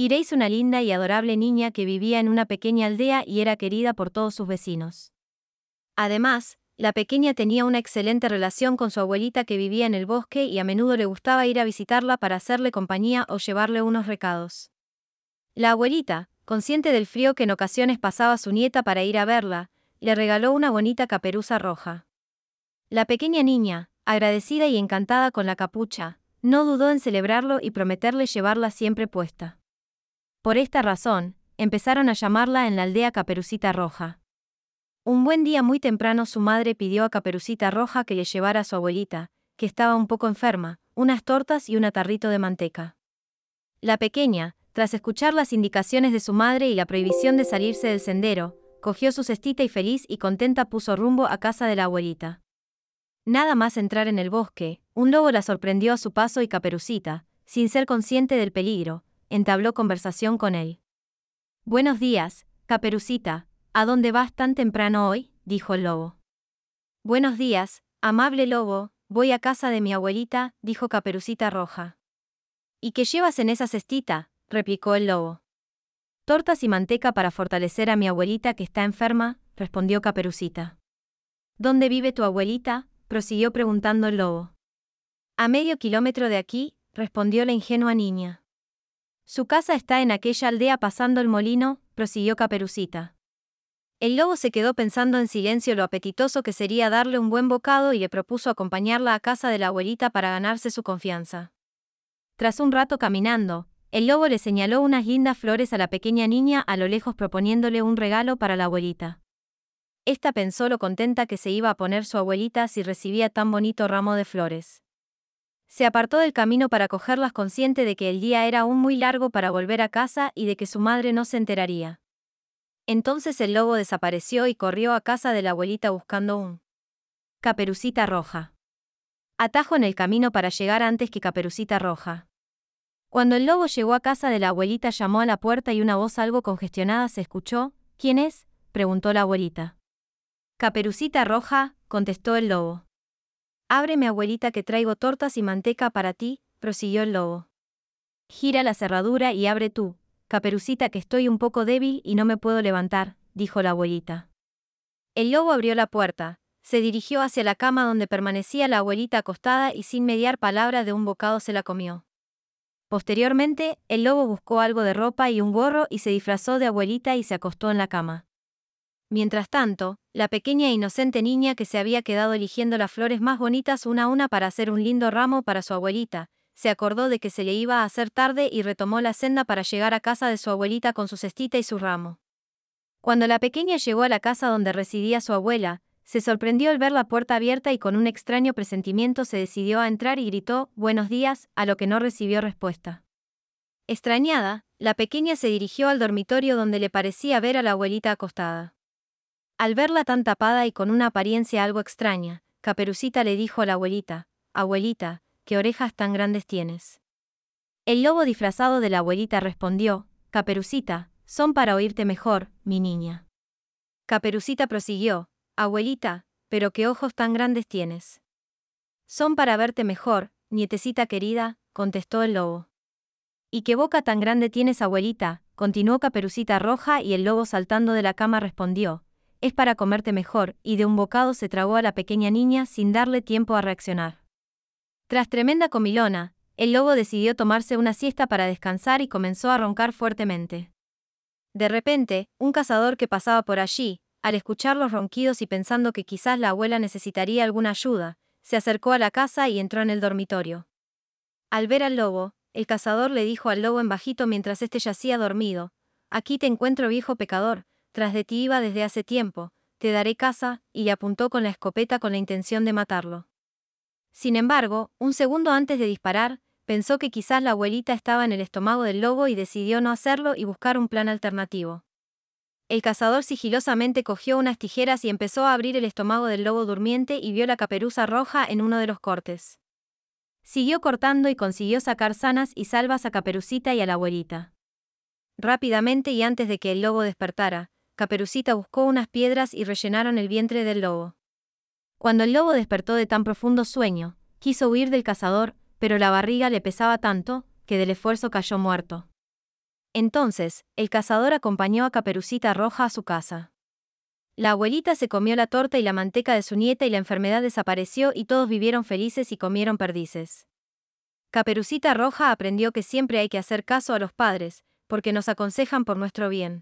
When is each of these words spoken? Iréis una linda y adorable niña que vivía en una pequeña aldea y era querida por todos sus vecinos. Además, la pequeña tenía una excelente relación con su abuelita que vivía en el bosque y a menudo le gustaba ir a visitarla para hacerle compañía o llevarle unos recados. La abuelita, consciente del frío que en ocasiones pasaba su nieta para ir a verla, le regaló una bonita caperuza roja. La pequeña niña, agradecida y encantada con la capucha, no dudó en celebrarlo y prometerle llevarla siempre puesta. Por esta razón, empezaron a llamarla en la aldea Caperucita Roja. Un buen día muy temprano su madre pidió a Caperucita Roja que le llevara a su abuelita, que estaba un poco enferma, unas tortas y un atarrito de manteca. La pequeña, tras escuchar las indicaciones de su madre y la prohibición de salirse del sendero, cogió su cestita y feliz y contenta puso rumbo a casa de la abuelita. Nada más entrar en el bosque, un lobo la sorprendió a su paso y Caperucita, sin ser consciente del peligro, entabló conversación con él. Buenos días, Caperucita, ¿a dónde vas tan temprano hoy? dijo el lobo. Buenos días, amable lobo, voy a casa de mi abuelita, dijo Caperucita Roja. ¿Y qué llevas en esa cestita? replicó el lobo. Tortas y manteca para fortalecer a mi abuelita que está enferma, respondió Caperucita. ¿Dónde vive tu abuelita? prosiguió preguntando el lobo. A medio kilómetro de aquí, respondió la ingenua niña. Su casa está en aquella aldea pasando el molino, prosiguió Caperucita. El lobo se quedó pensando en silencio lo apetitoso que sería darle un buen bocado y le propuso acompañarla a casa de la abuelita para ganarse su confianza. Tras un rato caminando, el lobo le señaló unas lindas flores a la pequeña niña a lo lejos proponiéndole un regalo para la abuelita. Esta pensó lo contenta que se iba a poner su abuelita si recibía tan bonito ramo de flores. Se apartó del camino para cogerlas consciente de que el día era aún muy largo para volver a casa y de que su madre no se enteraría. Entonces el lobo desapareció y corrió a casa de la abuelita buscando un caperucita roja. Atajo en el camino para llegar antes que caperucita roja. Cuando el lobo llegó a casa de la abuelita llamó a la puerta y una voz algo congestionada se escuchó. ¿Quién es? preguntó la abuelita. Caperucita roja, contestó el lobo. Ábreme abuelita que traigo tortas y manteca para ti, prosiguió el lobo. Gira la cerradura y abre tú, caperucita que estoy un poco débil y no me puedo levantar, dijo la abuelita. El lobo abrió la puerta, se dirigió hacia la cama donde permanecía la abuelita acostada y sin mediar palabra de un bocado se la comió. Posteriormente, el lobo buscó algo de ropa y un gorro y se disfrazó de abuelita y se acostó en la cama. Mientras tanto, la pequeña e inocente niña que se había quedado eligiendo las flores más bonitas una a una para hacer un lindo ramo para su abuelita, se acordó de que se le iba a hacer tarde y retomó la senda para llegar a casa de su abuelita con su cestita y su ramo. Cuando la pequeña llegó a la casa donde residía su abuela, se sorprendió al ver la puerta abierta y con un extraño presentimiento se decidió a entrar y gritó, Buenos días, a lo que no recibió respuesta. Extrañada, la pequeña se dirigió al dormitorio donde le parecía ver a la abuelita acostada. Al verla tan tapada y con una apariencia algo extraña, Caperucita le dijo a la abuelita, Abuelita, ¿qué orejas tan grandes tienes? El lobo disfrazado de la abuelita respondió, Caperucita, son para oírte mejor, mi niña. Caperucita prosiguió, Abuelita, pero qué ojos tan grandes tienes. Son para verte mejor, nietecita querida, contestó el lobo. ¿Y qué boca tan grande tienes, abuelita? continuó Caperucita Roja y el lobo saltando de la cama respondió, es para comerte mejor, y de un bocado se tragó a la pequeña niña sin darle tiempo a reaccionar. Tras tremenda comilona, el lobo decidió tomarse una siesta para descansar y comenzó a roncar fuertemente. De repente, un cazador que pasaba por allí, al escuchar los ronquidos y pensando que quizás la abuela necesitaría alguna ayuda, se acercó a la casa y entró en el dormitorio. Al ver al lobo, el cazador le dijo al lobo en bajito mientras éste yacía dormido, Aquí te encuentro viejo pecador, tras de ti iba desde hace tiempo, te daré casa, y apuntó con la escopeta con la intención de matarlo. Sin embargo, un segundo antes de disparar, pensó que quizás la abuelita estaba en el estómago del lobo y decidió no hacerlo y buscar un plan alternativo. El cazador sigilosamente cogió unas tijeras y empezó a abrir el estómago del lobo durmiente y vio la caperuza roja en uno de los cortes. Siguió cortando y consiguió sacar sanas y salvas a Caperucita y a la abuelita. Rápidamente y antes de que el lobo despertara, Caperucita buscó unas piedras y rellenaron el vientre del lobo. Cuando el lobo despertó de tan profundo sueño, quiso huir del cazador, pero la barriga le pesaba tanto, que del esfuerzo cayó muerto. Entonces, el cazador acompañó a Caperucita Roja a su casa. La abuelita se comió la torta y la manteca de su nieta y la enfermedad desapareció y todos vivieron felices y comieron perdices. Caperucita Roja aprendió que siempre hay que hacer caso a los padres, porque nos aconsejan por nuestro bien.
Iréis 0.00 0.30
una 0.30 0.48
linda 0.48 0.80
y 0.80 0.92
adorable 0.92 1.36
niña 1.36 1.72
que 1.72 1.84
vivía 1.84 2.20
en 2.20 2.28
una 2.28 2.46
pequeña 2.46 2.86
aldea 2.86 3.24
y 3.26 3.40
era 3.40 3.56
querida 3.56 3.94
por 3.94 4.10
todos 4.10 4.32
sus 4.32 4.46
vecinos. 4.46 5.12
Además, 5.96 6.56
la 6.76 6.92
pequeña 6.92 7.34
tenía 7.34 7.64
una 7.64 7.78
excelente 7.78 8.28
relación 8.28 8.76
con 8.76 8.92
su 8.92 9.00
abuelita 9.00 9.42
que 9.42 9.56
vivía 9.56 9.86
en 9.86 9.94
el 9.94 10.06
bosque 10.06 10.44
y 10.44 10.60
a 10.60 10.62
menudo 10.62 10.96
le 10.96 11.04
gustaba 11.04 11.48
ir 11.48 11.58
a 11.58 11.64
visitarla 11.64 12.16
para 12.16 12.36
hacerle 12.36 12.70
compañía 12.70 13.26
o 13.28 13.38
llevarle 13.38 13.82
unos 13.82 14.06
recados. 14.06 14.70
La 15.56 15.72
abuelita, 15.72 16.30
consciente 16.44 16.92
del 16.92 17.04
frío 17.04 17.34
que 17.34 17.42
en 17.42 17.50
ocasiones 17.50 17.98
pasaba 17.98 18.38
su 18.38 18.52
nieta 18.52 18.84
para 18.84 19.02
ir 19.02 19.18
a 19.18 19.24
verla, 19.24 19.68
le 19.98 20.14
regaló 20.14 20.52
una 20.52 20.70
bonita 20.70 21.08
caperuza 21.08 21.58
roja. 21.58 22.06
La 22.88 23.04
pequeña 23.04 23.42
niña, 23.42 23.90
agradecida 24.04 24.68
y 24.68 24.76
encantada 24.76 25.32
con 25.32 25.44
la 25.44 25.56
capucha, 25.56 26.20
no 26.40 26.64
dudó 26.64 26.88
en 26.92 27.00
celebrarlo 27.00 27.58
y 27.60 27.72
prometerle 27.72 28.26
llevarla 28.26 28.70
siempre 28.70 29.08
puesta. 29.08 29.57
Por 30.42 30.56
esta 30.56 30.82
razón, 30.82 31.34
empezaron 31.56 32.08
a 32.08 32.12
llamarla 32.12 32.68
en 32.68 32.76
la 32.76 32.84
aldea 32.84 33.10
Caperucita 33.10 33.72
Roja. 33.72 34.20
Un 35.04 35.24
buen 35.24 35.42
día 35.42 35.62
muy 35.62 35.80
temprano 35.80 36.26
su 36.26 36.38
madre 36.38 36.76
pidió 36.76 37.04
a 37.04 37.10
Caperucita 37.10 37.70
Roja 37.70 38.04
que 38.04 38.14
le 38.14 38.24
llevara 38.24 38.60
a 38.60 38.64
su 38.64 38.76
abuelita, 38.76 39.30
que 39.56 39.66
estaba 39.66 39.96
un 39.96 40.06
poco 40.06 40.28
enferma, 40.28 40.78
unas 40.94 41.24
tortas 41.24 41.68
y 41.68 41.76
un 41.76 41.84
atarrito 41.84 42.28
de 42.28 42.38
manteca. 42.38 42.96
La 43.80 43.96
pequeña, 43.96 44.54
tras 44.72 44.94
escuchar 44.94 45.34
las 45.34 45.52
indicaciones 45.52 46.12
de 46.12 46.20
su 46.20 46.32
madre 46.32 46.68
y 46.68 46.74
la 46.74 46.86
prohibición 46.86 47.36
de 47.36 47.44
salirse 47.44 47.88
del 47.88 48.00
sendero, 48.00 48.56
cogió 48.80 49.10
su 49.10 49.24
cestita 49.24 49.64
y 49.64 49.68
feliz 49.68 50.04
y 50.06 50.18
contenta 50.18 50.66
puso 50.66 50.94
rumbo 50.94 51.26
a 51.26 51.38
casa 51.38 51.66
de 51.66 51.74
la 51.74 51.84
abuelita. 51.84 52.42
Nada 53.24 53.56
más 53.56 53.76
entrar 53.76 54.06
en 54.06 54.20
el 54.20 54.30
bosque, 54.30 54.80
un 54.94 55.10
lobo 55.10 55.32
la 55.32 55.42
sorprendió 55.42 55.92
a 55.94 55.96
su 55.96 56.12
paso 56.12 56.42
y 56.42 56.48
Caperucita, 56.48 57.24
sin 57.44 57.68
ser 57.68 57.86
consciente 57.86 58.36
del 58.36 58.52
peligro, 58.52 59.04
entabló 59.30 59.74
conversación 59.74 60.38
con 60.38 60.54
él. 60.54 60.80
Buenos 61.64 62.00
días, 62.00 62.46
Caperucita, 62.66 63.46
¿a 63.72 63.84
dónde 63.84 64.12
vas 64.12 64.32
tan 64.32 64.54
temprano 64.54 65.08
hoy? 65.08 65.32
dijo 65.44 65.74
el 65.74 65.84
lobo. 65.84 66.16
Buenos 67.02 67.38
días, 67.38 67.82
amable 68.00 68.46
lobo, 68.46 68.92
voy 69.08 69.32
a 69.32 69.38
casa 69.38 69.70
de 69.70 69.80
mi 69.80 69.92
abuelita, 69.92 70.54
dijo 70.62 70.88
Caperucita 70.88 71.50
Roja. 71.50 71.98
¿Y 72.80 72.92
qué 72.92 73.04
llevas 73.04 73.38
en 73.38 73.50
esa 73.50 73.66
cestita? 73.66 74.30
replicó 74.48 74.94
el 74.94 75.06
lobo. 75.06 75.42
Tortas 76.24 76.62
y 76.62 76.68
manteca 76.68 77.12
para 77.12 77.30
fortalecer 77.30 77.90
a 77.90 77.96
mi 77.96 78.08
abuelita 78.08 78.54
que 78.54 78.64
está 78.64 78.84
enferma, 78.84 79.40
respondió 79.56 80.00
Caperucita. 80.00 80.78
¿Dónde 81.56 81.88
vive 81.88 82.12
tu 82.12 82.22
abuelita? 82.22 82.88
prosiguió 83.08 83.52
preguntando 83.52 84.06
el 84.06 84.18
lobo. 84.18 84.52
A 85.36 85.48
medio 85.48 85.78
kilómetro 85.78 86.28
de 86.28 86.36
aquí, 86.36 86.76
respondió 86.92 87.44
la 87.44 87.52
ingenua 87.52 87.94
niña. 87.94 88.42
Su 89.30 89.44
casa 89.44 89.74
está 89.74 90.00
en 90.00 90.10
aquella 90.10 90.48
aldea 90.48 90.78
pasando 90.78 91.20
el 91.20 91.28
molino, 91.28 91.82
prosiguió 91.94 92.34
Caperucita. 92.34 93.14
El 94.00 94.16
lobo 94.16 94.36
se 94.36 94.50
quedó 94.50 94.72
pensando 94.72 95.18
en 95.18 95.28
silencio 95.28 95.74
lo 95.74 95.84
apetitoso 95.84 96.42
que 96.42 96.54
sería 96.54 96.88
darle 96.88 97.18
un 97.18 97.28
buen 97.28 97.46
bocado 97.46 97.92
y 97.92 97.98
le 97.98 98.08
propuso 98.08 98.48
acompañarla 98.48 99.12
a 99.12 99.20
casa 99.20 99.50
de 99.50 99.58
la 99.58 99.66
abuelita 99.66 100.08
para 100.08 100.30
ganarse 100.30 100.70
su 100.70 100.82
confianza. 100.82 101.52
Tras 102.36 102.58
un 102.58 102.72
rato 102.72 102.96
caminando, 102.96 103.68
el 103.90 104.06
lobo 104.06 104.28
le 104.28 104.38
señaló 104.38 104.80
unas 104.80 105.04
lindas 105.04 105.36
flores 105.36 105.74
a 105.74 105.78
la 105.78 105.88
pequeña 105.88 106.26
niña 106.26 106.62
a 106.62 106.78
lo 106.78 106.88
lejos 106.88 107.14
proponiéndole 107.14 107.82
un 107.82 107.98
regalo 107.98 108.38
para 108.38 108.56
la 108.56 108.64
abuelita. 108.64 109.20
Esta 110.06 110.32
pensó 110.32 110.70
lo 110.70 110.78
contenta 110.78 111.26
que 111.26 111.36
se 111.36 111.50
iba 111.50 111.68
a 111.68 111.76
poner 111.76 112.06
su 112.06 112.16
abuelita 112.16 112.66
si 112.66 112.82
recibía 112.82 113.28
tan 113.28 113.50
bonito 113.50 113.88
ramo 113.88 114.14
de 114.14 114.24
flores. 114.24 114.82
Se 115.68 115.84
apartó 115.84 116.18
del 116.18 116.32
camino 116.32 116.68
para 116.70 116.88
cogerlas 116.88 117.32
consciente 117.32 117.84
de 117.84 117.94
que 117.94 118.08
el 118.08 118.20
día 118.20 118.46
era 118.46 118.60
aún 118.60 118.78
muy 118.78 118.96
largo 118.96 119.30
para 119.30 119.50
volver 119.50 119.82
a 119.82 119.90
casa 119.90 120.32
y 120.34 120.46
de 120.46 120.56
que 120.56 120.66
su 120.66 120.80
madre 120.80 121.12
no 121.12 121.24
se 121.26 121.36
enteraría. 121.36 122.00
Entonces 122.86 123.38
el 123.42 123.52
lobo 123.52 123.74
desapareció 123.74 124.46
y 124.46 124.54
corrió 124.54 124.94
a 124.94 125.02
casa 125.02 125.32
de 125.32 125.42
la 125.42 125.50
abuelita 125.50 125.90
buscando 125.90 126.38
un 126.38 126.60
caperucita 127.40 128.06
roja. 128.06 128.54
Atajo 129.36 129.76
en 129.76 129.84
el 129.84 129.94
camino 129.94 130.32
para 130.32 130.48
llegar 130.48 130.82
antes 130.82 131.10
que 131.10 131.20
caperucita 131.20 131.78
roja. 131.78 132.26
Cuando 133.10 133.36
el 133.36 133.44
lobo 133.44 133.66
llegó 133.66 133.92
a 133.92 134.00
casa 134.00 134.30
de 134.30 134.38
la 134.38 134.48
abuelita 134.48 134.88
llamó 134.88 135.20
a 135.20 135.26
la 135.26 135.36
puerta 135.36 135.72
y 135.74 135.82
una 135.82 135.96
voz 135.96 136.18
algo 136.18 136.42
congestionada 136.42 137.08
se 137.08 137.20
escuchó. 137.20 137.74
¿Quién 137.98 138.18
es? 138.18 138.46
preguntó 138.72 139.12
la 139.12 139.20
abuelita. 139.20 139.76
Caperucita 140.56 141.24
roja, 141.24 141.76
contestó 141.88 142.36
el 142.36 142.48
lobo. 142.48 142.87
Ábreme 143.70 144.06
abuelita 144.06 144.50
que 144.50 144.62
traigo 144.62 144.96
tortas 144.96 145.36
y 145.36 145.42
manteca 145.42 145.90
para 145.90 146.14
ti, 146.14 146.40
prosiguió 146.58 147.02
el 147.02 147.12
lobo. 147.12 147.48
Gira 148.30 148.62
la 148.62 148.72
cerradura 148.72 149.34
y 149.34 149.46
abre 149.46 149.68
tú, 149.68 149.96
caperucita 150.26 150.88
que 150.88 150.98
estoy 150.98 151.28
un 151.28 151.38
poco 151.38 151.66
débil 151.66 152.00
y 152.02 152.14
no 152.14 152.24
me 152.24 152.38
puedo 152.38 152.62
levantar, 152.62 153.16
dijo 153.34 153.60
la 153.60 153.70
abuelita. 153.70 154.30
El 155.14 155.32
lobo 155.32 155.52
abrió 155.52 155.74
la 155.74 155.86
puerta, 155.86 156.40
se 156.62 156.80
dirigió 156.80 157.20
hacia 157.20 157.44
la 157.44 157.54
cama 157.54 157.84
donde 157.84 158.06
permanecía 158.06 158.68
la 158.68 158.78
abuelita 158.78 159.18
acostada 159.18 159.74
y 159.74 159.82
sin 159.82 160.06
mediar 160.06 160.38
palabra 160.38 160.84
de 160.84 160.94
un 160.94 161.04
bocado 161.04 161.38
se 161.38 161.52
la 161.52 161.62
comió. 161.62 162.06
Posteriormente, 162.88 163.78
el 163.88 164.04
lobo 164.04 164.26
buscó 164.26 164.60
algo 164.60 164.80
de 164.80 164.94
ropa 164.94 165.28
y 165.28 165.42
un 165.42 165.52
gorro 165.52 165.86
y 165.90 165.98
se 165.98 166.08
disfrazó 166.08 166.58
de 166.58 166.66
abuelita 166.66 167.16
y 167.16 167.22
se 167.22 167.34
acostó 167.34 167.70
en 167.70 167.76
la 167.76 167.86
cama. 167.86 168.27
Mientras 169.10 169.48
tanto, 169.48 169.98
la 170.12 170.28
pequeña 170.28 170.68
e 170.68 170.72
inocente 170.72 171.22
niña 171.22 171.54
que 171.54 171.64
se 171.64 171.78
había 171.78 172.02
quedado 172.02 172.34
eligiendo 172.34 172.76
las 172.76 172.92
flores 172.92 173.20
más 173.22 173.38
bonitas 173.38 173.86
una 173.86 174.04
a 174.04 174.08
una 174.08 174.28
para 174.28 174.46
hacer 174.46 174.70
un 174.70 174.84
lindo 174.84 175.10
ramo 175.10 175.42
para 175.42 175.62
su 175.62 175.72
abuelita, 175.72 176.28
se 176.54 176.68
acordó 176.68 177.08
de 177.08 177.18
que 177.18 177.30
se 177.30 177.44
le 177.44 177.54
iba 177.54 177.80
a 177.80 177.84
hacer 177.84 178.10
tarde 178.10 178.50
y 178.52 178.62
retomó 178.62 179.00
la 179.00 179.12
senda 179.12 179.44
para 179.44 179.62
llegar 179.62 179.94
a 179.94 180.00
casa 180.00 180.28
de 180.28 180.36
su 180.36 180.50
abuelita 180.50 180.92
con 180.92 181.08
su 181.08 181.16
cestita 181.16 181.56
y 181.56 181.62
su 181.62 181.78
ramo. 181.78 182.18
Cuando 183.00 183.26
la 183.26 183.38
pequeña 183.38 183.76
llegó 183.76 184.02
a 184.02 184.08
la 184.08 184.20
casa 184.20 184.48
donde 184.48 184.72
residía 184.72 185.20
su 185.20 185.32
abuela, 185.32 185.82
se 186.04 186.20
sorprendió 186.20 186.70
al 186.70 186.78
ver 186.78 186.92
la 186.92 187.04
puerta 187.04 187.36
abierta 187.36 187.72
y 187.72 187.78
con 187.78 187.94
un 187.94 188.06
extraño 188.06 188.54
presentimiento 188.54 189.24
se 189.24 189.36
decidió 189.36 189.80
a 189.80 189.88
entrar 189.88 190.18
y 190.18 190.26
gritó, 190.26 190.70
Buenos 190.74 191.08
días, 191.08 191.48
a 191.54 191.64
lo 191.64 191.76
que 191.76 191.86
no 191.86 191.98
recibió 191.98 192.40
respuesta. 192.40 193.04
Extrañada, 193.86 194.64
la 194.78 194.94
pequeña 194.94 195.36
se 195.36 195.48
dirigió 195.48 195.88
al 195.88 195.98
dormitorio 195.98 196.56
donde 196.56 196.78
le 196.78 196.90
parecía 196.90 197.40
ver 197.40 197.56
a 197.56 197.62
la 197.62 197.70
abuelita 197.70 198.10
acostada. 198.10 198.74
Al 199.58 199.74
verla 199.74 200.04
tan 200.04 200.22
tapada 200.22 200.66
y 200.66 200.72
con 200.72 200.88
una 200.88 201.06
apariencia 201.06 201.64
algo 201.64 201.80
extraña, 201.80 202.44
Caperucita 202.60 203.24
le 203.24 203.34
dijo 203.34 203.60
a 203.60 203.66
la 203.66 203.72
abuelita, 203.72 204.28
Abuelita, 204.54 205.22
¿qué 205.44 205.58
orejas 205.58 205.94
tan 205.94 206.12
grandes 206.12 206.46
tienes? 206.46 207.00
El 207.84 208.04
lobo 208.04 208.24
disfrazado 208.24 208.78
de 208.78 208.88
la 208.88 208.98
abuelita 208.98 209.40
respondió, 209.40 210.06
Caperucita, 210.30 211.10
son 211.24 211.54
para 211.54 211.74
oírte 211.74 212.04
mejor, 212.04 212.50
mi 212.62 212.78
niña. 212.78 213.26
Caperucita 214.06 214.68
prosiguió, 214.68 215.28
Abuelita, 215.56 216.24
pero 216.48 216.70
qué 216.70 216.86
ojos 216.86 217.16
tan 217.16 217.32
grandes 217.32 217.66
tienes. 217.66 218.22
Son 219.06 219.34
para 219.34 219.56
verte 219.56 219.82
mejor, 219.82 220.30
nietecita 220.50 221.06
querida, 221.06 221.58
contestó 221.72 222.22
el 222.22 222.34
lobo. 222.34 222.68
¿Y 223.50 223.62
qué 223.62 223.74
boca 223.74 224.02
tan 224.02 224.20
grande 224.20 224.50
tienes, 224.50 224.82
abuelita? 224.82 225.42
continuó 225.56 225.98
Caperucita 225.98 226.60
Roja 226.60 227.02
y 227.02 227.12
el 227.12 227.24
lobo 227.24 227.44
saltando 227.44 227.92
de 227.92 228.02
la 228.02 228.14
cama 228.14 228.38
respondió, 228.38 229.02
es 229.40 229.52
para 229.52 229.74
comerte 229.74 230.12
mejor, 230.12 230.56
y 230.62 230.76
de 230.76 230.86
un 230.86 230.96
bocado 230.96 231.34
se 231.34 231.48
tragó 231.48 231.76
a 231.76 231.82
la 231.82 231.92
pequeña 231.92 232.30
niña 232.30 232.66
sin 232.66 232.92
darle 232.92 233.22
tiempo 233.22 233.54
a 233.54 233.60
reaccionar. 233.60 234.24
Tras 235.06 235.28
tremenda 235.28 235.68
comilona, 235.68 236.34
el 236.56 236.72
lobo 236.72 236.92
decidió 236.92 237.36
tomarse 237.36 237.76
una 237.76 237.94
siesta 237.94 238.26
para 238.26 238.46
descansar 238.46 239.00
y 239.00 239.08
comenzó 239.08 239.50
a 239.50 239.58
roncar 239.58 239.92
fuertemente. 239.92 240.72
De 241.54 241.68
repente, 241.68 242.28
un 242.38 242.52
cazador 242.52 242.96
que 242.96 243.08
pasaba 243.08 243.42
por 243.42 243.60
allí, 243.60 244.00
al 244.22 244.34
escuchar 244.34 244.76
los 244.76 244.90
ronquidos 244.90 245.40
y 245.40 245.46
pensando 245.46 245.92
que 245.92 246.04
quizás 246.04 246.38
la 246.38 246.50
abuela 246.50 246.78
necesitaría 246.78 247.44
alguna 247.44 247.70
ayuda, 247.70 248.18
se 248.42 248.56
acercó 248.56 248.92
a 248.92 248.98
la 248.98 249.10
casa 249.10 249.48
y 249.48 249.60
entró 249.60 249.82
en 249.82 249.90
el 249.90 250.00
dormitorio. 250.00 250.66
Al 251.50 251.68
ver 251.68 251.82
al 251.82 251.96
lobo, 251.96 252.32
el 252.52 252.66
cazador 252.66 253.10
le 253.12 253.24
dijo 253.24 253.50
al 253.50 253.62
lobo 253.62 253.80
en 253.80 253.88
bajito 253.88 254.26
mientras 254.26 254.62
éste 254.62 254.78
yacía 254.80 255.16
dormido, 255.16 255.70
Aquí 256.10 256.38
te 256.38 256.46
encuentro 256.46 256.88
viejo 256.88 257.16
pecador, 257.16 257.66
tras 257.98 258.12
de 258.12 258.22
ti 258.22 258.44
iba 258.44 258.60
desde 258.60 258.84
hace 258.84 259.02
tiempo, 259.02 259.50
te 259.78 259.90
daré 259.90 260.14
casa, 260.14 260.62
y 260.72 260.88
apuntó 260.90 261.30
con 261.30 261.42
la 261.42 261.48
escopeta 261.48 261.98
con 261.98 262.12
la 262.12 262.18
intención 262.18 262.64
de 262.64 262.72
matarlo. 262.72 263.26
Sin 264.12 264.36
embargo, 264.36 264.92
un 265.00 265.12
segundo 265.12 265.50
antes 265.50 265.80
de 265.80 265.86
disparar, 265.86 266.38
pensó 266.64 267.00
que 267.00 267.10
quizás 267.10 267.42
la 267.42 267.50
abuelita 267.50 267.94
estaba 267.94 268.24
en 268.24 268.30
el 268.30 268.40
estómago 268.40 268.84
del 268.84 269.00
lobo 269.00 269.26
y 269.26 269.34
decidió 269.34 269.80
no 269.80 269.90
hacerlo 269.90 270.36
y 270.36 270.44
buscar 270.44 270.78
un 270.78 270.86
plan 270.86 271.08
alternativo. 271.08 271.82
El 272.68 272.82
cazador 272.82 273.24
sigilosamente 273.24 274.04
cogió 274.04 274.38
unas 274.38 274.58
tijeras 274.58 275.04
y 275.04 275.08
empezó 275.08 275.44
a 275.44 275.52
abrir 275.52 275.76
el 275.76 275.84
estómago 275.84 276.26
del 276.26 276.44
lobo 276.44 276.66
durmiente 276.66 277.18
y 277.20 277.32
vio 277.32 277.48
la 277.48 277.56
caperuza 277.56 278.06
roja 278.06 278.46
en 278.48 278.60
uno 278.60 278.78
de 278.78 278.86
los 278.86 279.00
cortes. 279.00 279.58
Siguió 280.44 280.80
cortando 280.80 281.28
y 281.28 281.34
consiguió 281.34 281.80
sacar 281.80 282.14
sanas 282.14 282.52
y 282.54 282.66
salvas 282.66 283.06
a 283.06 283.10
Caperucita 283.10 283.74
y 283.74 283.80
a 283.80 283.86
la 283.86 283.94
abuelita. 283.94 284.52
Rápidamente 285.36 286.12
y 286.12 286.22
antes 286.22 286.46
de 286.46 286.60
que 286.60 286.70
el 286.70 286.82
lobo 286.82 287.02
despertara, 287.02 287.72
Caperucita 287.98 288.54
buscó 288.54 288.84
unas 288.84 289.08
piedras 289.08 289.52
y 289.52 289.64
rellenaron 289.64 290.18
el 290.18 290.28
vientre 290.28 290.62
del 290.62 290.82
lobo. 290.82 291.16
Cuando 291.98 292.22
el 292.22 292.32
lobo 292.32 292.52
despertó 292.52 292.94
de 292.94 293.06
tan 293.06 293.24
profundo 293.24 293.64
sueño, 293.64 294.16
quiso 294.38 294.68
huir 294.68 294.90
del 294.90 295.02
cazador, 295.02 295.56
pero 295.80 295.98
la 295.98 296.12
barriga 296.12 296.48
le 296.48 296.60
pesaba 296.60 296.98
tanto, 296.98 297.44
que 297.66 297.76
del 297.76 297.90
esfuerzo 297.90 298.30
cayó 298.30 298.56
muerto. 298.56 299.08
Entonces, 299.94 300.64
el 300.76 300.90
cazador 300.90 301.32
acompañó 301.32 301.84
a 301.84 301.90
Caperucita 301.90 302.54
Roja 302.54 302.84
a 302.84 302.90
su 302.90 303.02
casa. 303.02 303.50
La 304.36 304.52
abuelita 304.52 304.94
se 304.94 305.08
comió 305.08 305.34
la 305.34 305.48
torta 305.48 305.76
y 305.76 305.82
la 305.82 305.92
manteca 305.92 306.34
de 306.34 306.44
su 306.44 306.54
nieta 306.54 306.86
y 306.86 306.90
la 306.90 306.98
enfermedad 306.98 307.42
desapareció 307.42 308.12
y 308.14 308.26
todos 308.26 308.48
vivieron 308.48 308.84
felices 308.84 309.32
y 309.32 309.36
comieron 309.36 309.76
perdices. 309.76 310.46
Caperucita 311.32 311.94
Roja 311.94 312.30
aprendió 312.30 312.70
que 312.70 312.84
siempre 312.84 313.18
hay 313.18 313.28
que 313.28 313.38
hacer 313.38 313.64
caso 313.64 313.92
a 313.92 313.98
los 313.98 314.12
padres, 314.12 314.62
porque 314.86 315.12
nos 315.12 315.28
aconsejan 315.28 315.84
por 315.84 315.96
nuestro 315.96 316.28
bien. 316.28 316.56